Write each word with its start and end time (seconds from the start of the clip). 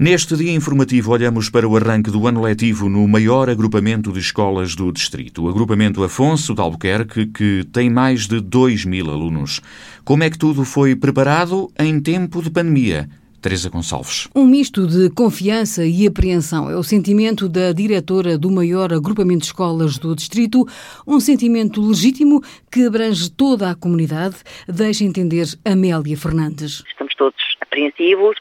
Neste 0.00 0.34
dia 0.34 0.52
informativo, 0.52 1.12
olhamos 1.12 1.50
para 1.50 1.68
o 1.68 1.76
arranque 1.76 2.10
do 2.10 2.26
ano 2.26 2.40
letivo 2.40 2.88
no 2.88 3.06
maior 3.06 3.50
agrupamento 3.50 4.10
de 4.10 4.18
escolas 4.18 4.74
do 4.74 4.90
distrito, 4.90 5.44
o 5.44 5.48
agrupamento 5.50 6.02
Afonso 6.02 6.54
de 6.54 6.60
Albuquerque, 6.62 7.26
que 7.26 7.64
tem 7.70 7.90
mais 7.90 8.26
de 8.26 8.40
2 8.40 8.86
mil 8.86 9.10
alunos. 9.10 9.60
Como 10.02 10.24
é 10.24 10.30
que 10.30 10.38
tudo 10.38 10.64
foi 10.64 10.96
preparado 10.96 11.70
em 11.78 12.00
tempo 12.00 12.40
de 12.40 12.50
pandemia? 12.50 13.10
Teresa 13.42 13.68
Gonçalves. 13.68 14.26
Um 14.34 14.46
misto 14.46 14.86
de 14.86 15.10
confiança 15.10 15.84
e 15.84 16.06
apreensão 16.06 16.70
é 16.70 16.76
o 16.76 16.82
sentimento 16.82 17.46
da 17.46 17.70
diretora 17.70 18.38
do 18.38 18.50
maior 18.50 18.94
agrupamento 18.94 19.40
de 19.40 19.46
escolas 19.48 19.98
do 19.98 20.16
distrito, 20.16 20.66
um 21.06 21.20
sentimento 21.20 21.78
legítimo 21.78 22.42
que 22.72 22.86
abrange 22.86 23.30
toda 23.30 23.70
a 23.70 23.74
comunidade, 23.74 24.36
deixa 24.66 25.04
entender 25.04 25.46
Amélia 25.62 26.16
Fernandes. 26.16 26.82
Estamos 26.88 27.14
todos 27.16 27.36
apreensivos, 27.60 28.36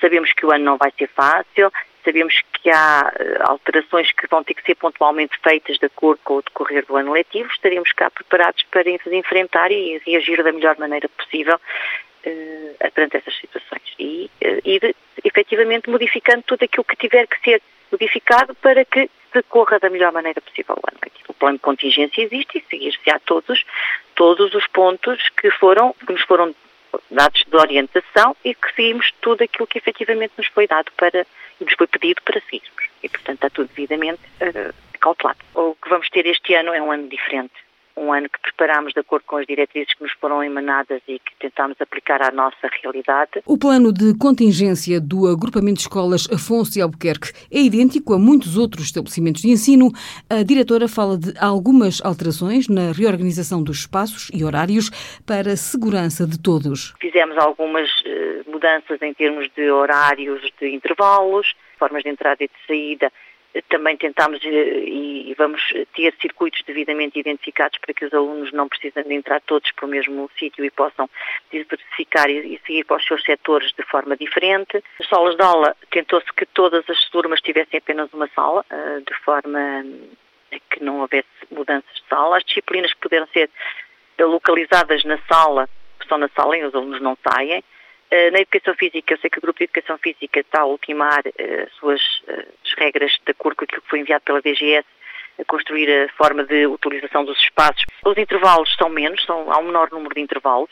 Sabemos 0.00 0.32
que 0.32 0.46
o 0.46 0.52
ano 0.52 0.64
não 0.64 0.76
vai 0.76 0.92
ser 0.96 1.08
fácil, 1.08 1.72
sabemos 2.04 2.34
que 2.52 2.70
há 2.70 3.12
eh, 3.18 3.38
alterações 3.44 4.10
que 4.12 4.26
vão 4.28 4.42
ter 4.42 4.54
que 4.54 4.62
ser 4.62 4.74
pontualmente 4.74 5.38
feitas 5.42 5.78
de 5.78 5.86
acordo 5.86 6.20
com 6.24 6.34
o 6.34 6.42
decorrer 6.42 6.84
do 6.86 6.96
ano 6.96 7.12
letivo. 7.12 7.50
Estaremos 7.50 7.92
cá 7.92 8.10
preparados 8.10 8.62
para 8.70 8.88
enfrentar 8.88 9.70
e 9.70 10.00
reagir 10.06 10.42
da 10.42 10.52
melhor 10.52 10.76
maneira 10.78 11.08
possível 11.08 11.56
uh, 11.56 12.90
perante 12.92 13.16
essas 13.16 13.36
situações. 13.38 13.82
E 13.98 14.30
uh, 14.42 14.60
ir 14.64 14.94
efetivamente 15.24 15.90
modificando 15.90 16.42
tudo 16.42 16.64
aquilo 16.64 16.84
que 16.84 16.96
tiver 16.96 17.26
que 17.26 17.40
ser 17.42 17.62
modificado 17.90 18.54
para 18.56 18.84
que 18.84 19.10
decorra 19.32 19.78
da 19.78 19.90
melhor 19.90 20.12
maneira 20.12 20.40
possível 20.40 20.76
o 20.76 20.90
ano. 20.90 21.00
O 21.28 21.34
plano 21.34 21.58
de 21.58 21.62
contingência 21.62 22.22
existe 22.22 22.58
e 22.58 22.64
seguir-se 22.68 23.10
a 23.10 23.18
todos, 23.20 23.64
todos 24.14 24.52
os 24.54 24.66
pontos 24.66 25.28
que 25.40 25.50
foram, 25.52 25.94
que 26.06 26.12
nos 26.12 26.22
foram 26.22 26.54
dados 27.10 27.44
de 27.44 27.56
orientação 27.56 28.36
e 28.44 28.54
que 28.54 28.74
seguimos 28.74 29.12
tudo 29.20 29.42
aquilo 29.42 29.66
que 29.66 29.78
efetivamente 29.78 30.34
nos 30.36 30.46
foi 30.48 30.66
dado 30.66 30.90
para 30.96 31.26
e 31.60 31.64
nos 31.64 31.74
foi 31.74 31.86
pedido 31.86 32.22
para 32.22 32.40
seguirmos. 32.40 32.84
E, 33.02 33.08
portanto, 33.08 33.36
está 33.36 33.50
tudo 33.50 33.68
devidamente 33.68 34.20
uh, 34.40 34.74
cautelado. 35.00 35.38
O 35.54 35.74
que 35.74 35.88
vamos 35.88 36.08
ter 36.10 36.26
este 36.26 36.54
ano 36.54 36.72
é 36.72 36.80
um 36.80 36.90
ano 36.90 37.08
diferente 37.08 37.54
um 38.00 38.12
ano 38.12 38.28
que 38.28 38.40
preparámos 38.40 38.92
de 38.94 39.00
acordo 39.00 39.24
com 39.26 39.36
as 39.36 39.46
diretrizes 39.46 39.92
que 39.94 40.02
nos 40.02 40.12
foram 40.12 40.42
emanadas 40.42 41.02
e 41.06 41.18
que 41.18 41.36
tentámos 41.38 41.78
aplicar 41.80 42.22
à 42.22 42.30
nossa 42.30 42.68
realidade. 42.82 43.42
O 43.46 43.58
plano 43.58 43.92
de 43.92 44.16
contingência 44.18 44.98
do 45.00 45.28
agrupamento 45.28 45.74
de 45.74 45.80
escolas 45.82 46.26
Afonso 46.32 46.78
e 46.78 46.82
Albuquerque 46.82 47.32
é 47.52 47.58
idêntico 47.58 48.14
a 48.14 48.18
muitos 48.18 48.56
outros 48.56 48.86
estabelecimentos 48.86 49.42
de 49.42 49.48
ensino. 49.48 49.90
A 50.30 50.42
diretora 50.42 50.88
fala 50.88 51.18
de 51.18 51.34
algumas 51.38 52.00
alterações 52.02 52.68
na 52.68 52.92
reorganização 52.92 53.62
dos 53.62 53.80
espaços 53.80 54.30
e 54.32 54.42
horários 54.42 54.90
para 55.26 55.52
a 55.52 55.56
segurança 55.56 56.26
de 56.26 56.40
todos. 56.40 56.94
Fizemos 57.00 57.36
algumas 57.36 57.88
eh, 58.06 58.42
mudanças 58.46 59.00
em 59.02 59.12
termos 59.12 59.48
de 59.54 59.70
horários 59.70 60.40
de 60.58 60.74
intervalos, 60.74 61.54
formas 61.78 62.02
de 62.02 62.08
entrada 62.08 62.42
e 62.42 62.48
de 62.48 62.66
saída 62.66 63.12
também 63.68 63.96
tentamos 63.96 64.40
eh, 64.44 64.48
e 64.48 65.34
vamos 65.36 65.62
ter 65.94 66.14
circuitos 66.20 66.62
devidamente 66.66 67.18
identificados 67.18 67.78
para 67.78 67.94
que 67.94 68.04
os 68.04 68.14
alunos 68.14 68.52
não 68.52 68.68
precisem 68.68 69.02
de 69.02 69.14
entrar 69.14 69.40
todos 69.40 69.70
para 69.72 69.86
o 69.86 69.88
mesmo 69.88 70.30
sítio 70.38 70.64
e 70.64 70.70
possam 70.70 71.08
diversificar 71.50 72.30
e 72.30 72.60
seguir 72.64 72.84
para 72.84 72.98
os 72.98 73.04
seus 73.04 73.22
setores 73.24 73.72
de 73.72 73.82
forma 73.84 74.16
diferente. 74.16 74.82
Nas 74.98 75.08
salas 75.08 75.36
de 75.36 75.42
aula 75.42 75.76
tentou-se 75.90 76.32
que 76.32 76.46
todas 76.46 76.88
as 76.88 77.08
turmas 77.10 77.40
tivessem 77.40 77.78
apenas 77.78 78.12
uma 78.12 78.28
sala, 78.28 78.64
eh, 78.70 79.00
de 79.06 79.14
forma 79.24 79.84
que 80.70 80.82
não 80.82 81.00
houvesse 81.00 81.28
mudanças 81.50 81.92
de 81.94 82.08
sala. 82.08 82.36
As 82.36 82.44
disciplinas 82.44 82.92
que 82.92 83.00
puderam 83.00 83.26
ser 83.28 83.50
localizadas 84.18 85.04
na 85.04 85.18
sala, 85.26 85.68
estão 86.00 86.18
na 86.18 86.28
sala 86.28 86.56
e 86.56 86.64
os 86.64 86.74
alunos 86.74 87.00
não 87.00 87.16
saem. 87.26 87.64
Eh, 88.10 88.30
na 88.32 88.40
educação 88.40 88.74
física, 88.74 89.14
eu 89.14 89.18
sei 89.18 89.30
que 89.30 89.38
o 89.38 89.40
grupo 89.40 89.58
de 89.58 89.64
educação 89.64 89.96
física 89.98 90.40
está 90.40 90.62
a 90.62 90.66
ultimar 90.66 91.22
eh, 91.38 91.66
as 91.66 91.72
suas 91.74 92.00
eh, 92.26 92.46
as 92.64 92.72
regras 92.76 93.12
de 93.24 93.30
acordo 93.30 93.56
com 93.56 93.64
aquilo 93.64 93.82
que 93.82 93.88
foi 93.88 94.00
enviado 94.00 94.24
pela 94.24 94.42
DGS 94.42 94.86
a 95.38 95.44
construir 95.44 95.88
a 95.88 96.08
forma 96.14 96.42
de 96.44 96.66
utilização 96.66 97.24
dos 97.24 97.38
espaços. 97.38 97.84
Os 98.04 98.18
intervalos 98.18 98.74
são 98.74 98.88
menos, 98.88 99.22
são, 99.24 99.52
há 99.52 99.58
um 99.58 99.66
menor 99.66 99.90
número 99.92 100.14
de 100.14 100.20
intervalos. 100.20 100.70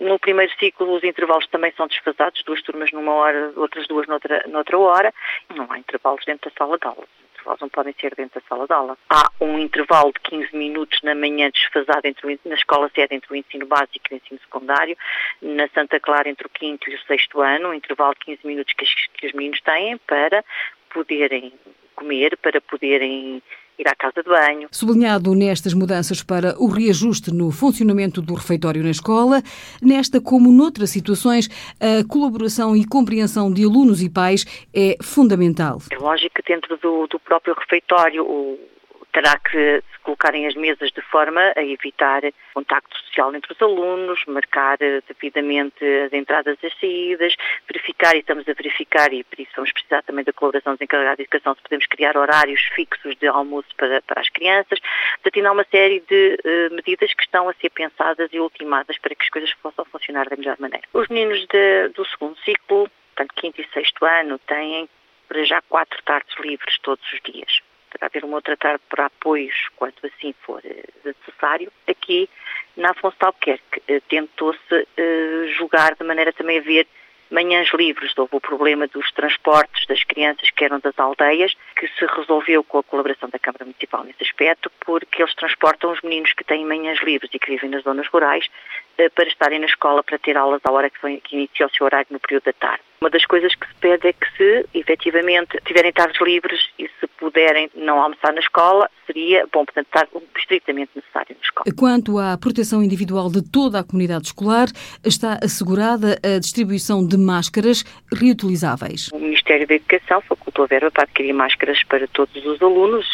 No 0.00 0.18
primeiro 0.18 0.52
ciclo, 0.58 0.92
os 0.92 1.04
intervalos 1.04 1.46
também 1.46 1.72
são 1.76 1.86
desfasados, 1.86 2.42
duas 2.44 2.60
turmas 2.62 2.90
numa 2.90 3.12
hora, 3.12 3.52
outras 3.56 3.86
duas 3.86 4.08
noutra, 4.08 4.42
noutra 4.48 4.78
hora. 4.78 5.14
Não 5.54 5.70
há 5.70 5.78
intervalos 5.78 6.24
dentro 6.24 6.50
da 6.50 6.56
sala 6.56 6.76
de 6.76 6.86
aula 6.86 7.06
intervalos 7.40 7.60
não 7.60 7.68
podem 7.68 7.94
ser 8.00 8.14
dentro 8.14 8.40
da 8.40 8.46
sala 8.46 8.66
de 8.66 8.72
aula. 8.72 8.98
Há 9.08 9.30
um 9.40 9.58
intervalo 9.58 10.12
de 10.12 10.20
15 10.20 10.56
minutos 10.56 11.00
na 11.02 11.14
manhã 11.14 11.50
desfasado 11.50 12.06
entre 12.06 12.38
na 12.44 12.54
escola 12.54 12.90
sede 12.94 13.14
entre 13.14 13.32
o 13.32 13.36
ensino 13.36 13.66
básico 13.66 14.06
e 14.10 14.14
o 14.14 14.16
ensino 14.16 14.40
secundário, 14.40 14.96
na 15.40 15.68
Santa 15.68 15.98
Clara 15.98 16.28
entre 16.28 16.46
o 16.46 16.50
quinto 16.50 16.90
e 16.90 16.94
o 16.94 17.00
sexto 17.00 17.40
ano, 17.40 17.70
um 17.70 17.74
intervalo 17.74 18.14
de 18.14 18.26
15 18.26 18.46
minutos 18.46 18.74
que, 18.74 18.84
que 19.14 19.26
os 19.26 19.32
meninos 19.32 19.60
têm 19.62 19.96
para 19.98 20.44
poderem 20.92 21.52
comer, 21.94 22.36
para 22.36 22.60
poderem 22.60 23.42
ir 23.80 23.88
à 23.88 23.94
casa 23.94 24.22
de 24.22 24.28
banho. 24.28 24.68
Sublinhado 24.70 25.34
nestas 25.34 25.74
mudanças 25.74 26.22
para 26.22 26.54
o 26.58 26.66
reajuste 26.66 27.32
no 27.32 27.50
funcionamento 27.50 28.20
do 28.20 28.34
refeitório 28.34 28.82
na 28.82 28.90
escola, 28.90 29.42
nesta 29.82 30.20
como 30.20 30.52
noutras 30.52 30.90
situações, 30.90 31.48
a 31.80 32.06
colaboração 32.06 32.76
e 32.76 32.84
compreensão 32.84 33.52
de 33.52 33.64
alunos 33.64 34.02
e 34.02 34.10
pais 34.10 34.44
é 34.74 34.96
fundamental. 35.02 35.78
É 35.90 35.98
lógico 35.98 36.34
que 36.34 36.52
dentro 36.52 36.76
do, 36.76 37.06
do 37.06 37.18
próprio 37.18 37.54
refeitório 37.54 38.24
o, 38.24 38.58
terá 39.12 39.38
que 39.38 39.82
se 39.92 39.98
colocarem 40.02 40.46
as 40.46 40.54
mesas 40.54 40.90
de 40.90 41.00
forma 41.02 41.52
a 41.56 41.62
evitar 41.62 42.22
contacto 42.54 42.96
social 42.98 43.34
entre 43.34 43.52
os 43.52 43.62
alunos, 43.62 44.24
marcar 44.26 44.78
devidamente 44.78 45.84
as 46.06 46.12
entradas 46.12 46.56
e 46.62 46.66
as 46.66 46.80
saídas, 46.80 47.34
verificar, 47.66 48.14
e 48.14 48.20
estamos 48.20 48.48
a 48.48 48.52
verificar, 48.52 49.12
e 49.12 49.24
por 49.24 49.40
isso 49.40 49.52
vamos 49.56 49.72
precisar 49.72 50.02
também 50.02 50.24
da 50.24 50.32
colaboração 50.32 50.72
dos 50.72 50.80
encarregados 50.80 51.18
de 51.18 51.22
educação, 51.22 51.54
se 51.54 51.62
podemos 51.62 51.86
criar 51.86 52.16
horários 52.16 52.60
fixos 52.74 53.16
de 53.16 53.26
almoço 53.26 53.68
para, 53.76 54.00
para 54.02 54.20
as 54.20 54.28
crianças. 54.28 54.78
Portanto, 55.22 55.46
há 55.46 55.52
uma 55.52 55.66
série 55.70 56.00
de 56.00 56.38
uh, 56.44 56.74
medidas 56.74 57.12
que 57.14 57.22
estão 57.22 57.48
a 57.48 57.54
ser 57.54 57.70
pensadas 57.70 58.30
e 58.32 58.38
ultimadas 58.38 58.98
para 58.98 59.14
que 59.14 59.22
as 59.22 59.30
coisas 59.30 59.52
possam 59.54 59.84
funcionar 59.86 60.28
da 60.28 60.36
melhor 60.36 60.56
maneira. 60.58 60.86
Os 60.92 61.08
meninos 61.08 61.46
de, 61.46 61.88
do 61.88 62.04
segundo 62.06 62.36
ciclo, 62.38 62.90
portanto, 63.14 63.34
quinto 63.36 63.60
e 63.60 63.68
sexto 63.72 64.04
ano, 64.04 64.38
têm 64.38 64.88
para 65.28 65.44
já 65.44 65.62
quatro 65.62 66.02
tardes 66.02 66.36
livres 66.40 66.78
todos 66.80 67.04
os 67.12 67.20
dias 67.22 67.60
para 67.90 68.06
haver 68.06 68.24
uma 68.24 68.36
outra 68.36 68.56
tarde 68.56 68.82
para 68.88 69.06
apoios, 69.06 69.68
quando 69.76 69.94
assim 70.04 70.34
for 70.44 70.60
eh, 70.64 70.84
necessário. 71.04 71.72
Aqui, 71.86 72.28
na 72.76 72.90
Afonso 72.90 73.16
de 73.18 73.26
Albuquerque, 73.26 73.82
eh, 73.88 74.00
tentou-se 74.08 74.88
eh, 74.96 75.46
julgar 75.56 75.94
de 75.94 76.04
maneira 76.04 76.32
também 76.32 76.58
a 76.58 76.62
ver 76.62 76.86
manhãs 77.30 77.72
livres. 77.72 78.12
Houve 78.16 78.36
o 78.36 78.40
problema 78.40 78.86
dos 78.88 79.10
transportes 79.12 79.86
das 79.86 80.02
crianças 80.04 80.50
que 80.50 80.64
eram 80.64 80.80
das 80.80 80.98
aldeias, 80.98 81.54
que 81.76 81.86
se 81.88 82.04
resolveu 82.06 82.62
com 82.64 82.78
a 82.78 82.82
colaboração 82.82 83.28
da 83.28 83.38
Câmara 83.38 83.64
Municipal 83.64 84.04
nesse 84.04 84.22
aspecto, 84.22 84.70
porque 84.80 85.22
eles 85.22 85.34
transportam 85.34 85.92
os 85.92 86.00
meninos 86.02 86.32
que 86.32 86.44
têm 86.44 86.66
manhãs 86.66 87.00
livres 87.00 87.30
e 87.32 87.38
que 87.38 87.50
vivem 87.50 87.70
nas 87.70 87.84
zonas 87.84 88.08
rurais 88.08 88.48
para 89.14 89.28
estarem 89.28 89.58
na 89.58 89.66
escola 89.66 90.02
para 90.02 90.18
ter 90.18 90.36
aulas 90.36 90.60
à 90.64 90.72
hora 90.72 90.90
que, 90.90 90.98
foi, 90.98 91.20
que 91.20 91.36
inicia 91.36 91.66
o 91.66 91.70
seu 91.70 91.86
horário 91.86 92.06
no 92.10 92.20
período 92.20 92.44
da 92.44 92.52
tarde. 92.52 92.82
Uma 93.00 93.08
das 93.08 93.24
coisas 93.24 93.54
que 93.54 93.66
se 93.66 93.74
pede 93.80 94.08
é 94.08 94.12
que 94.12 94.26
se 94.36 94.66
efetivamente 94.74 95.58
tiverem 95.64 95.90
tardes 95.90 96.20
livres 96.20 96.60
e 96.78 96.86
se 97.00 97.06
puderem 97.18 97.70
não 97.74 97.98
almoçar 97.98 98.32
na 98.34 98.40
escola, 98.40 98.90
seria 99.06 99.46
bom, 99.50 99.64
portanto, 99.64 99.86
estar 99.86 100.06
estritamente 100.36 100.90
necessário 100.94 101.34
na 101.34 101.42
escola. 101.42 101.64
Quanto 101.78 102.18
à 102.18 102.36
proteção 102.36 102.82
individual 102.82 103.30
de 103.30 103.42
toda 103.42 103.80
a 103.80 103.84
comunidade 103.84 104.26
escolar, 104.26 104.68
está 105.02 105.38
assegurada 105.42 106.18
a 106.22 106.38
distribuição 106.38 107.06
de 107.06 107.16
máscaras 107.16 107.84
reutilizáveis. 108.12 109.08
O 109.12 109.18
Ministério 109.18 109.66
da 109.66 109.74
Educação 109.74 110.20
facultou 110.20 110.66
a 110.66 110.68
verba 110.68 110.90
para 110.90 111.04
adquirir 111.04 111.32
máscaras 111.32 111.82
para 111.84 112.06
todos 112.08 112.44
os 112.44 112.60
alunos, 112.60 113.06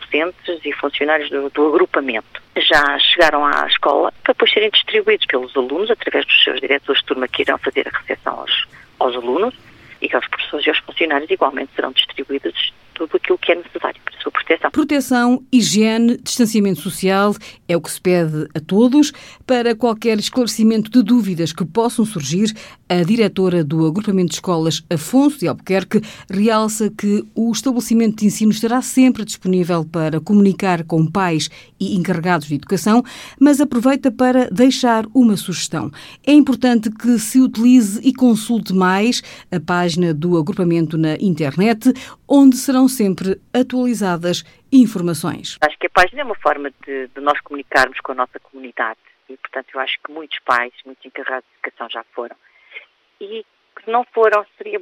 docentes 0.00 0.60
e 0.64 0.72
funcionários 0.72 1.30
do, 1.30 1.48
do 1.48 1.68
agrupamento. 1.68 2.43
Já 2.56 2.98
chegaram 2.98 3.44
à 3.44 3.66
escola 3.66 4.12
para 4.22 4.32
depois 4.32 4.52
serem 4.52 4.70
distribuídos 4.70 5.26
pelos 5.26 5.56
alunos 5.56 5.90
através 5.90 6.24
dos 6.24 6.44
seus 6.44 6.60
diretores 6.60 7.00
de 7.00 7.06
turma 7.06 7.26
que 7.26 7.42
irão 7.42 7.58
fazer 7.58 7.88
a 7.88 7.98
recepção 7.98 8.38
aos 8.38 8.66
aos 9.00 9.16
alunos 9.16 9.54
e 10.00 10.08
que 10.08 10.14
aos 10.14 10.26
professores 10.28 10.66
e 10.66 10.70
aos 10.70 10.78
funcionários 10.78 11.30
igualmente 11.30 11.72
serão 11.74 11.90
distribuídas 11.92 12.72
tudo 12.94 13.16
aquilo 13.16 13.38
que 13.38 13.52
é 13.52 13.56
necessário 13.56 14.00
proteção. 14.44 14.70
Proteção, 14.70 15.42
higiene, 15.50 16.18
distanciamento 16.22 16.80
social 16.80 17.34
é 17.66 17.76
o 17.76 17.80
que 17.80 17.90
se 17.90 18.00
pede 18.00 18.46
a 18.54 18.60
todos. 18.60 19.12
Para 19.46 19.74
qualquer 19.74 20.18
esclarecimento 20.18 20.90
de 20.90 21.02
dúvidas 21.02 21.52
que 21.52 21.64
possam 21.64 22.04
surgir, 22.04 22.52
a 22.88 23.02
diretora 23.02 23.64
do 23.64 23.86
Agrupamento 23.86 24.28
de 24.28 24.34
Escolas 24.34 24.84
Afonso 24.90 25.38
de 25.38 25.48
Albuquerque 25.48 26.02
realça 26.30 26.90
que 26.90 27.24
o 27.34 27.50
estabelecimento 27.50 28.20
de 28.20 28.26
ensino 28.26 28.52
estará 28.52 28.82
sempre 28.82 29.24
disponível 29.24 29.84
para 29.84 30.20
comunicar 30.20 30.84
com 30.84 31.06
pais 31.06 31.50
e 31.80 31.96
encarregados 31.96 32.48
de 32.48 32.54
educação, 32.54 33.02
mas 33.40 33.60
aproveita 33.60 34.10
para 34.10 34.48
deixar 34.50 35.06
uma 35.14 35.36
sugestão. 35.36 35.90
É 36.26 36.32
importante 36.32 36.90
que 36.90 37.18
se 37.18 37.40
utilize 37.40 38.00
e 38.02 38.12
consulte 38.12 38.72
mais 38.72 39.22
a 39.50 39.58
página 39.58 40.12
do 40.12 40.36
agrupamento 40.36 40.98
na 40.98 41.16
internet, 41.16 41.92
onde 42.28 42.56
serão 42.56 42.88
sempre 42.88 43.40
atualizadas 43.52 44.33
informações. 44.72 45.58
Acho 45.60 45.78
que 45.78 45.86
a 45.86 45.90
página 45.90 46.22
é 46.22 46.24
uma 46.24 46.34
forma 46.34 46.70
de, 46.84 47.08
de 47.08 47.20
nós 47.20 47.40
comunicarmos 47.40 48.00
com 48.00 48.12
a 48.12 48.14
nossa 48.14 48.40
comunidade 48.40 48.98
e, 49.28 49.36
portanto, 49.36 49.68
eu 49.74 49.80
acho 49.80 49.98
que 50.02 50.10
muitos 50.10 50.38
pais, 50.40 50.72
muitos 50.84 51.04
encarregados 51.04 51.48
de 51.48 51.56
educação 51.58 51.88
já 51.90 52.04
foram. 52.14 52.36
E 53.20 53.44
se 53.82 53.90
não 53.90 54.04
foram, 54.04 54.44
seria 54.56 54.80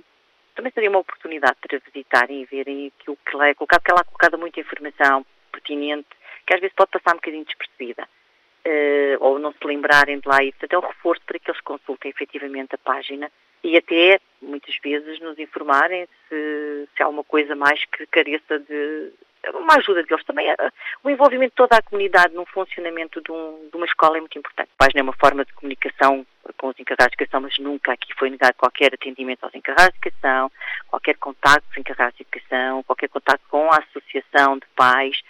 também 0.55 0.73
seria 0.73 0.91
uma 0.91 0.99
oportunidade 0.99 1.57
para 1.61 1.79
visitarem 1.79 2.43
e 2.43 2.45
verem 2.45 2.93
aquilo 2.99 3.19
que 3.25 3.37
lá 3.37 3.49
é 3.49 3.55
colocado, 3.55 3.81
porque 3.81 3.91
ela 3.91 4.01
é 4.01 4.05
colocada 4.05 4.37
muita 4.37 4.61
informação 4.61 5.25
pertinente, 5.51 6.09
que 6.47 6.55
às 6.55 6.61
vezes 6.61 6.75
pode 6.77 6.91
passar 6.91 7.13
um 7.13 7.17
bocadinho 7.17 7.45
despercebida. 7.45 8.07
Uh, 8.65 9.17
ou 9.19 9.41
não 9.41 9.53
se 9.53 9.67
lembrarem 9.67 10.21
de 10.21 10.29
lá 10.29 10.41
e 10.41 10.53
portanto 10.53 10.73
é 10.75 10.79
um 10.79 10.89
reforço 10.89 11.21
para 11.27 11.37
que 11.37 11.51
eles 11.51 11.61
consultem 11.63 12.13
efetivamente 12.13 12.77
a 12.77 12.79
página 12.79 13.29
e 13.65 13.77
até 13.77 14.21
muitas 14.41 14.77
vezes 14.79 15.19
nos 15.19 15.37
informarem 15.37 16.07
se, 16.29 16.89
se 16.97 17.03
há 17.03 17.09
uma 17.09 17.25
coisa 17.25 17.57
mais 17.57 17.85
que 17.87 18.07
careça 18.07 18.61
de 18.61 19.13
uma 19.55 19.77
ajuda 19.77 20.03
deles 20.03 20.25
também. 20.25 20.49
Eh, 20.51 20.71
o 21.03 21.11
envolvimento 21.11 21.51
de 21.51 21.57
toda 21.57 21.77
a 21.77 21.83
comunidade 21.83 22.35
no 22.35 22.47
funcionamento 22.47 23.21
de, 23.21 23.33
um, 23.33 23.69
de 23.71 23.77
uma 23.77 23.87
escola 23.87 24.17
é 24.17 24.21
muito 24.21 24.39
importante. 24.39 24.71
A 24.75 24.85
página 24.85 25.01
é 25.01 25.03
uma 25.03 25.13
forma 25.15 25.45
de 25.45 25.53
comunicação 25.53 26.27
com 26.57 26.69
os 26.69 26.79
encarregados 26.79 27.13
de 27.17 27.23
educação, 27.23 27.41
mas 27.41 27.59
nunca 27.59 27.93
aqui 27.93 28.13
foi 28.15 28.31
negado 28.31 28.55
qualquer 28.57 28.95
atendimento 28.95 29.45
aos 29.45 29.55
encarregados 29.55 29.93
de 29.93 30.09
educação, 30.09 30.51
qualquer 30.89 31.17
contacto 31.17 31.63
com 31.63 31.71
os 31.73 31.77
encarregados 31.79 32.17
de 32.17 32.23
educação, 32.23 32.83
qualquer 32.85 33.09
contacto 33.09 33.47
com 33.49 33.73
a 33.73 33.79
associação 33.79 34.59
de 34.59 34.67
pais, 34.77 35.21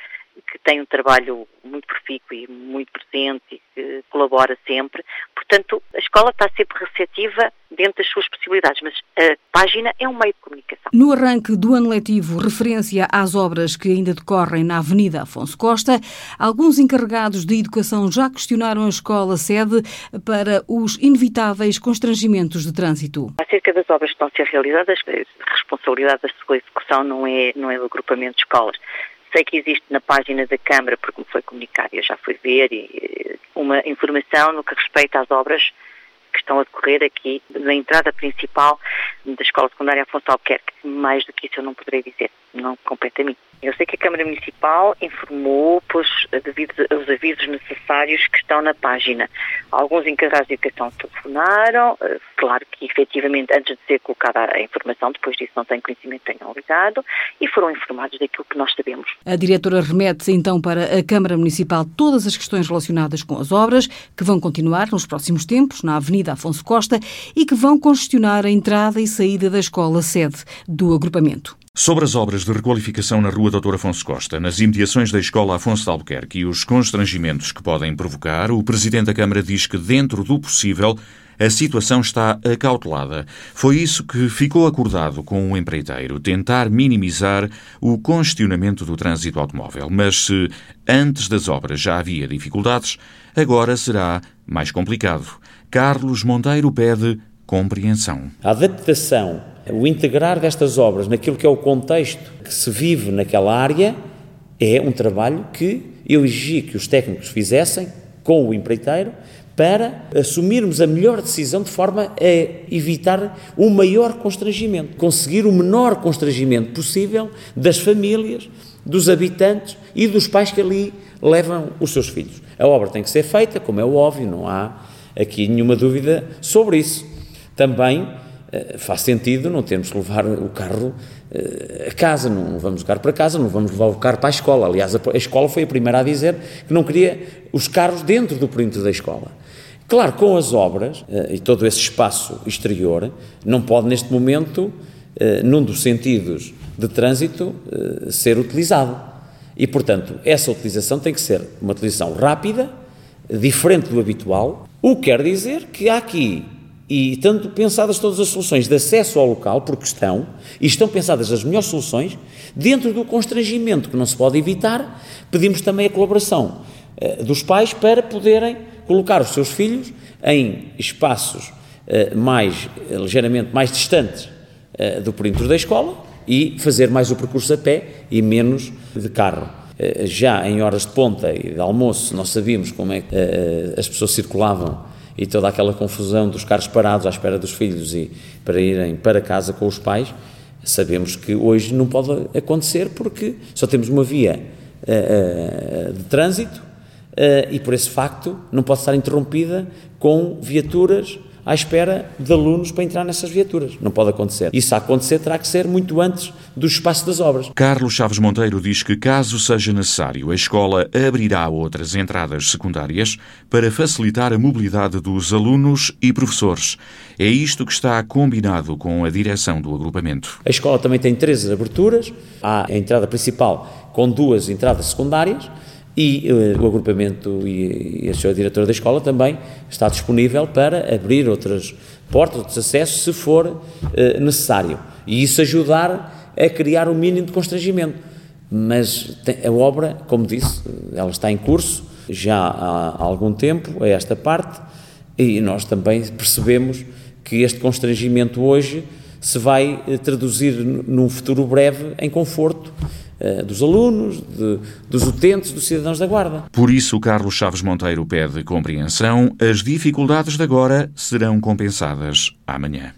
que 0.51 0.59
tem 0.59 0.81
um 0.81 0.87
trabalho 0.87 1.47
muito 1.63 1.87
profícuo 1.87 2.35
e 2.35 2.47
muito 2.49 2.91
presente 2.93 3.43
e 3.51 3.63
que 3.75 4.05
colabora 4.11 4.57
sempre. 4.67 5.05
Portanto, 5.49 5.83
a 5.95 5.99
escola 5.99 6.31
está 6.31 6.49
sempre 6.57 6.79
receptiva 6.79 7.53
dentro 7.71 7.95
das 7.99 8.09
suas 8.09 8.29
possibilidades, 8.29 8.81
mas 8.83 8.95
a 9.19 9.37
página 9.51 9.93
é 9.99 10.09
um 10.09 10.13
meio 10.13 10.33
de 10.33 10.41
comunicação. 10.41 10.91
No 10.93 11.13
arranque 11.13 11.57
do 11.57 11.75
ano 11.75 11.89
letivo, 11.89 12.39
referência 12.39 13.09
às 13.11 13.35
obras 13.35 13.77
que 13.77 13.89
ainda 13.89 14.15
decorrem 14.15 14.63
na 14.65 14.79
Avenida 14.79 15.23
Afonso 15.23 15.57
Costa, 15.57 16.01
alguns 16.39 16.79
encarregados 16.79 17.45
de 17.45 17.59
educação 17.59 18.11
já 18.11 18.31
questionaram 18.31 18.87
a 18.87 18.89
escola 18.89 19.37
sede 19.37 19.83
para 20.25 20.63
os 20.69 20.97
inevitáveis 20.99 21.79
constrangimentos 21.79 22.65
de 22.65 22.73
trânsito. 22.73 23.29
Acerca 23.41 23.73
das 23.73 23.89
obras 23.91 24.11
que 24.11 24.15
estão 24.15 24.29
a 24.29 24.31
ser 24.31 24.47
realizadas, 24.51 25.01
a 25.07 25.53
responsabilidade 25.53 26.23
da 26.23 26.29
sua 26.45 26.57
execução 26.57 27.05
não 27.05 27.27
é, 27.27 27.53
não 27.57 27.71
é 27.71 27.79
do 27.79 27.87
agrupamento 27.87 28.37
de 28.37 28.43
escolas. 28.43 28.77
Sei 29.33 29.45
que 29.45 29.57
existe 29.57 29.85
na 29.89 30.01
página 30.01 30.47
da 30.47 30.59
Câmara, 30.59 30.97
porque 30.97 31.21
me 31.21 31.27
foi 31.31 31.43
comunicado, 31.43 31.89
eu 31.93 32.03
já 32.03 32.17
fui 32.19 32.39
ver, 32.43 32.69
uma 33.55 33.81
informação 33.87 34.53
no 34.53 34.63
que 34.63 34.75
respeita 34.75 35.21
às 35.21 35.31
obras 35.31 35.73
que 36.33 36.39
estão 36.39 36.61
a 36.61 36.65
decorrer 36.65 37.03
aqui 37.03 37.43
na 37.51 37.75
entrada 37.75 38.13
principal 38.13 38.81
da 39.25 39.43
Escola 39.43 39.69
Secundária 39.69 40.03
Afonso 40.03 40.25
Albuquerque. 40.29 40.73
Mais 40.85 41.25
do 41.25 41.33
que 41.33 41.47
isso 41.47 41.61
eu 41.61 41.65
não 41.65 41.75
poderei 41.75 42.03
dizer, 42.03 42.31
não 42.55 42.77
compete 42.85 43.23
a 43.23 43.25
mim. 43.25 43.37
Eu 43.63 43.73
sei 43.75 43.87
que 43.87 43.95
a 43.95 43.99
Câmara 43.99 44.25
Municipal 44.25 44.97
informou, 45.01 45.81
pois, 45.89 46.09
devido 46.43 46.75
aos 46.91 47.09
avisos 47.09 47.47
necessários 47.47 48.27
que 48.27 48.39
estão 48.39 48.61
na 48.61 48.75
página. 48.75 49.31
Alguns 49.71 50.05
encarregados 50.05 50.49
de 50.49 50.55
educação 50.55 50.91
telefonaram, 50.91 51.97
eh, 52.03 52.19
claro 52.37 52.67
que 52.73 52.87
efetivamente 52.87 53.55
antes 53.55 53.77
de 53.77 53.83
ser 53.87 54.01
colocada 54.01 54.53
a 54.53 54.61
informação, 54.61 55.13
depois 55.13 55.37
disso 55.37 55.53
não 55.55 55.65
tenho 55.65 55.81
conhecimento, 55.81 56.23
tenham 56.25 56.53
ligado 56.53 57.05
e 57.41 57.47
foram 57.47 57.71
informados 57.71 58.19
daquilo 58.19 58.45
que 58.51 58.59
nós 58.59 58.75
sabemos. 58.75 59.07
A 59.25 59.37
diretora 59.37 59.81
remete 59.81 60.33
então 60.33 60.61
para 60.61 60.99
a 60.99 61.05
Câmara 61.05 61.37
Municipal 61.37 61.85
todas 61.97 62.27
as 62.27 62.37
questões 62.37 62.67
relacionadas 62.67 63.23
com 63.23 63.39
as 63.39 63.53
obras, 63.53 63.87
que 63.87 64.25
vão 64.25 64.41
continuar 64.41 64.89
nos 64.91 65.07
próximos 65.07 65.47
tempos 65.47 65.85
na 65.85 65.99
Avenida 65.99 66.33
Afonso 66.33 66.65
Costa 66.65 66.99
e 67.37 67.47
que 67.47 67.55
vão 67.55 67.79
congestionar 67.79 68.45
a 68.45 68.51
entrada 68.51 69.01
e 69.01 69.07
saída 69.07 69.49
da 69.49 69.61
escola 69.61 70.03
sede 70.03 70.45
do 70.67 70.93
agrupamento. 70.93 71.62
Sobre 71.75 72.05
as 72.05 72.15
obras 72.15 72.45
de 72.45 72.53
requalificação 72.53 73.23
na 73.23 73.31
Rua 73.31 73.51
Doutor 73.51 73.77
Afonso 73.77 74.05
Costa, 74.05 74.39
nas 74.39 74.61
imediações 74.61 75.11
da 75.11 75.19
Escola 75.19 75.57
Afonso 75.57 75.85
de 75.85 75.89
Albuquerque 75.89 76.41
e 76.41 76.45
os 76.45 76.65
constrangimentos 76.65 77.51
que 77.51 77.63
podem 77.63 77.97
provocar, 77.97 78.51
o 78.51 78.63
Presidente 78.63 79.07
da 79.07 79.15
Câmara 79.15 79.43
diz 79.43 79.67
que, 79.67 79.79
dentro 79.79 80.23
do 80.23 80.39
possível, 80.39 80.99
a 81.39 81.49
situação 81.49 82.03
está 82.03 82.39
acautelada. 82.45 83.25
Foi 83.55 83.79
isso 83.79 84.05
que 84.05 84.29
ficou 84.29 84.67
acordado 84.67 85.23
com 85.23 85.51
o 85.51 85.57
empreiteiro, 85.57 86.21
tentar 86.21 86.69
minimizar 86.69 87.49
o 87.81 87.97
congestionamento 87.97 88.85
do 88.85 88.95
trânsito 88.95 89.41
automóvel. 89.41 89.89
Mas 89.89 90.27
se 90.27 90.51
antes 90.87 91.27
das 91.27 91.49
obras 91.49 91.81
já 91.81 91.99
havia 91.99 92.29
dificuldades, 92.29 92.99
agora 93.35 93.79
será 93.79 94.21
mais 94.47 94.71
complicado. 94.71 95.27
Carlos 95.71 96.23
Monteiro 96.23 96.71
pede 96.71 97.19
compreensão. 97.47 98.31
A 98.45 98.51
adaptação 98.51 99.52
o 99.71 99.87
integrar 99.87 100.41
destas 100.41 100.79
obras 100.79 101.07
naquilo 101.09 101.37
que 101.37 101.47
é 101.47 101.49
o 101.49 101.57
contexto 101.57 102.33
que 102.43 102.53
se 102.53 102.71
vive 102.71 103.11
naquela 103.11 103.55
área 103.55 103.95
é 104.59 104.81
um 104.81 104.93
trabalho 104.93 105.47
que 105.53 105.83
eu 106.09 106.25
exigi 106.25 106.63
que 106.63 106.77
os 106.77 106.87
técnicos 106.87 107.29
fizessem 107.29 107.89
com 108.23 108.49
o 108.49 108.55
empreiteiro 108.55 109.13
para 109.57 110.07
assumirmos 110.15 110.81
a 110.81 110.87
melhor 110.87 111.21
decisão 111.21 111.63
de 111.63 111.71
forma 111.71 112.13
a 112.19 112.75
evitar 112.75 113.39
o 113.57 113.69
maior 113.69 114.15
constrangimento, 114.15 114.97
conseguir 114.97 115.47
o 115.47 115.53
menor 115.53 115.97
constrangimento 115.97 116.73
possível 116.73 117.31
das 117.55 117.79
famílias, 117.79 118.49
dos 118.85 119.09
habitantes 119.09 119.77
e 119.95 120.07
dos 120.07 120.27
pais 120.27 120.51
que 120.51 120.61
ali 120.61 120.93
levam 121.21 121.71
os 121.79 121.93
seus 121.93 122.09
filhos. 122.09 122.43
A 122.59 122.67
obra 122.67 122.89
tem 122.89 123.03
que 123.03 123.11
ser 123.11 123.23
feita, 123.23 123.61
como 123.61 123.79
é 123.79 123.85
óbvio, 123.85 124.27
não 124.27 124.49
há 124.49 124.87
aqui 125.19 125.47
nenhuma 125.47 125.77
dúvida 125.77 126.25
sobre 126.41 126.79
isso. 126.79 127.07
Também 127.55 128.09
faz 128.77 129.01
sentido 129.01 129.49
não 129.49 129.63
termos 129.63 129.91
que 129.91 129.97
levar 129.97 130.27
o 130.27 130.49
carro 130.51 130.89
uh, 131.31 131.89
a 131.89 131.95
casa, 131.95 132.29
não 132.29 132.59
vamos 132.59 132.83
o 132.83 132.85
carro 132.85 133.01
para 133.01 133.13
casa, 133.13 133.39
não 133.39 133.49
vamos 133.49 133.71
levar 133.71 133.87
o 133.87 133.95
carro 133.95 134.19
para 134.19 134.29
a 134.29 134.31
escola. 134.31 134.67
Aliás, 134.67 134.95
a, 134.95 135.01
escola 135.15 135.49
foi 135.49 135.63
a 135.63 135.67
primeira 135.67 136.01
a 136.01 136.03
dizer 136.03 136.37
que 136.67 136.73
não 136.73 136.85
queria 136.85 137.19
os 137.53 137.67
carros 137.67 138.03
dentro 138.03 138.37
do 138.37 138.47
perímetro 138.47 138.83
da 138.83 138.91
escola. 138.91 139.29
Claro, 139.89 140.13
com 140.13 140.37
as 140.37 140.53
obras 140.53 141.01
uh, 141.03 141.33
e 141.33 141.39
todo 141.39 141.67
esse 141.67 141.79
espaço 141.79 142.41
exterior, 142.47 143.11
não 143.45 143.63
pode 143.63 143.89
neste 143.89 144.13
momento, 144.13 144.73
num 145.45 145.63
dos 145.63 145.83
sentidos 145.83 146.55
de 146.77 146.89
trânsito, 146.89 147.55
ser 148.11 148.39
utilizado. 148.39 148.99
E, 149.55 149.67
portanto, 149.67 150.19
essa 150.25 150.51
utilização 150.51 150.99
tem 150.99 151.13
que 151.13 151.21
ser 151.21 151.43
uma 151.61 151.73
utilização 151.73 152.15
rápida, 152.15 152.71
diferente 153.31 153.91
do 153.91 154.01
habitual, 154.01 154.67
o 154.81 154.97
que 154.97 155.03
quer 155.03 155.23
dizer 155.23 155.67
que 155.67 155.91
há 155.91 155.99
aqui 155.99 156.45
e 156.95 157.17
tanto 157.17 157.49
pensadas 157.49 157.99
todas 157.99 158.21
as 158.21 158.29
soluções 158.29 158.69
de 158.69 158.75
acesso 158.75 159.19
ao 159.19 159.27
local, 159.27 159.63
porque 159.63 159.85
estão, 159.85 160.27
e 160.61 160.67
estão 160.67 160.87
pensadas 160.87 161.33
as 161.33 161.43
melhores 161.43 161.67
soluções, 161.69 162.19
dentro 162.55 162.93
do 162.93 163.03
constrangimento 163.03 163.89
que 163.89 163.97
não 163.97 164.05
se 164.05 164.15
pode 164.15 164.37
evitar, 164.37 165.03
pedimos 165.31 165.63
também 165.63 165.87
a 165.87 165.91
colaboração 165.91 166.61
uh, 167.01 167.25
dos 167.25 167.43
pais 167.43 167.73
para 167.73 168.03
poderem 168.03 168.59
colocar 168.87 169.23
os 169.23 169.31
seus 169.31 169.49
filhos 169.49 169.91
em 170.23 170.67
espaços 170.79 171.49
uh, 171.49 172.15
mais, 172.15 172.69
uh, 172.91 172.99
ligeiramente 172.99 173.55
mais 173.55 173.73
distantes 173.73 174.29
do 175.05 175.13
perímetro 175.13 175.47
da 175.47 175.55
escola 175.55 175.95
e 176.27 176.57
fazer 176.59 176.91
mais 176.91 177.11
o 177.11 177.17
percurso 177.17 177.53
a 177.53 177.59
pé 177.59 178.05
e 178.11 178.23
menos 178.23 178.73
de 178.97 179.09
carro. 179.11 179.47
Já 180.05 180.49
em 180.49 180.63
horas 180.63 180.87
de 180.87 180.93
ponta 180.93 181.31
e 181.31 181.53
de 181.53 181.61
almoço, 181.61 182.17
nós 182.17 182.31
sabíamos 182.31 182.73
como 182.73 182.91
é 182.91 183.03
que 183.03 183.15
as 183.77 183.87
pessoas 183.87 184.13
circulavam 184.13 184.92
e 185.17 185.27
toda 185.27 185.49
aquela 185.49 185.73
confusão 185.73 186.29
dos 186.29 186.45
carros 186.45 186.67
parados 186.67 187.07
à 187.07 187.11
espera 187.11 187.39
dos 187.39 187.53
filhos 187.53 187.95
e 187.95 188.11
para 188.45 188.61
irem 188.61 188.97
para 188.97 189.21
casa 189.21 189.53
com 189.53 189.67
os 189.67 189.79
pais, 189.79 190.13
sabemos 190.65 191.17
que 191.17 191.35
hoje 191.35 191.75
não 191.75 191.87
pode 191.87 192.29
acontecer 192.37 192.91
porque 192.91 193.37
só 193.55 193.67
temos 193.67 193.89
uma 193.89 194.05
via 194.05 194.41
uh, 194.83 195.91
uh, 195.91 195.93
de 195.93 196.05
trânsito 196.05 196.61
uh, 197.13 197.53
e 197.53 197.59
por 197.59 197.75
esse 197.75 197.91
facto 197.91 198.39
não 198.51 198.63
pode 198.63 198.81
estar 198.81 198.95
interrompida 198.95 199.67
com 199.99 200.39
viaturas 200.41 201.19
à 201.45 201.55
espera 201.55 202.11
de 202.19 202.33
alunos 202.33 202.71
para 202.71 202.85
entrar 202.85 203.05
nessas 203.05 203.31
viaturas. 203.31 203.73
Não 203.81 203.91
pode 203.91 204.11
acontecer. 204.11 204.51
Isso 204.53 204.75
a 204.75 204.79
acontecer 204.79 205.19
terá 205.19 205.39
que 205.39 205.47
ser 205.47 205.67
muito 205.67 206.01
antes 206.01 206.33
do 206.57 206.67
espaço 206.67 207.05
das 207.07 207.21
obras. 207.21 207.51
Carlos 207.55 207.93
Chaves 207.93 208.19
Monteiro 208.19 208.61
diz 208.61 208.83
que, 208.83 208.97
caso 208.97 209.39
seja 209.39 209.73
necessário, 209.73 210.31
a 210.31 210.35
escola 210.35 210.89
abrirá 211.09 211.49
outras 211.49 211.95
entradas 211.95 212.51
secundárias 212.51 213.17
para 213.51 213.71
facilitar 213.71 214.33
a 214.33 214.39
mobilidade 214.39 215.01
dos 215.01 215.33
alunos 215.33 215.93
e 216.01 216.13
professores. 216.13 216.77
É 217.19 217.27
isto 217.27 217.67
que 217.67 217.73
está 217.73 218.03
combinado 218.03 218.77
com 218.77 219.05
a 219.05 219.11
direção 219.11 219.61
do 219.61 219.75
agrupamento. 219.75 220.41
A 220.45 220.51
escola 220.51 220.79
também 220.79 220.99
tem 220.99 221.15
três 221.15 221.49
aberturas. 221.51 222.13
Há 222.43 222.67
a 222.71 222.77
entrada 222.77 223.07
principal 223.07 223.91
com 223.93 224.09
duas 224.11 224.49
entradas 224.49 224.87
secundárias 224.87 225.51
e 225.97 226.31
uh, 226.33 226.63
o 226.63 226.67
agrupamento 226.67 227.47
e, 227.47 228.07
e, 228.07 228.11
a 228.11 228.15
senhora 228.15 228.35
diretora 228.35 228.67
da 228.67 228.73
escola 228.73 229.01
também 229.01 229.39
está 229.69 229.89
disponível 229.89 230.47
para 230.47 230.95
abrir 230.95 231.29
outras 231.29 231.75
portas, 232.11 232.39
outros 232.39 232.59
acessos, 232.59 233.03
se 233.03 233.13
for 233.13 233.47
uh, 233.47 233.61
necessário. 234.21 234.79
E 235.07 235.23
isso 235.23 235.41
ajudar 235.41 236.33
a 236.37 236.49
criar 236.49 236.89
o 236.89 236.93
um 236.93 236.95
mínimo 236.95 237.27
de 237.27 237.33
constrangimento. 237.33 237.99
Mas 238.51 239.17
a 239.45 239.51
obra, 239.51 239.97
como 240.07 240.27
disse, 240.27 240.63
ela 240.95 241.11
está 241.11 241.31
em 241.31 241.37
curso 241.37 241.85
já 242.09 242.37
há, 242.37 243.03
algum 243.03 243.33
tempo, 243.33 243.83
a 243.83 243.89
esta 243.89 244.15
parte, 244.15 244.61
e 245.17 245.41
nós 245.41 245.65
também 245.65 246.03
percebemos 246.09 246.85
que 247.25 247.43
este 247.43 247.61
constrangimento 247.61 248.43
hoje 248.43 248.85
se 249.21 249.39
vai 249.39 249.83
eh, 249.87 249.97
traduzir 249.99 250.53
num 250.53 251.09
futuro 251.09 251.47
breve 251.47 251.95
em 251.99 252.11
conforto 252.11 252.73
dos 253.45 253.63
alunos, 253.63 254.21
de, 254.21 254.59
dos 254.89 255.05
utentes, 255.05 255.53
dos 255.53 255.67
cidadãos 255.67 255.99
da 255.99 256.07
Guarda. 256.07 256.45
Por 256.53 256.71
isso, 256.71 256.99
Carlos 257.01 257.35
Chaves 257.35 257.63
Monteiro 257.63 258.05
pede 258.05 258.43
compreensão. 258.45 259.35
As 259.41 259.63
dificuldades 259.63 260.37
de 260.37 260.43
agora 260.43 260.91
serão 260.95 261.41
compensadas 261.41 262.33
amanhã. 262.47 262.93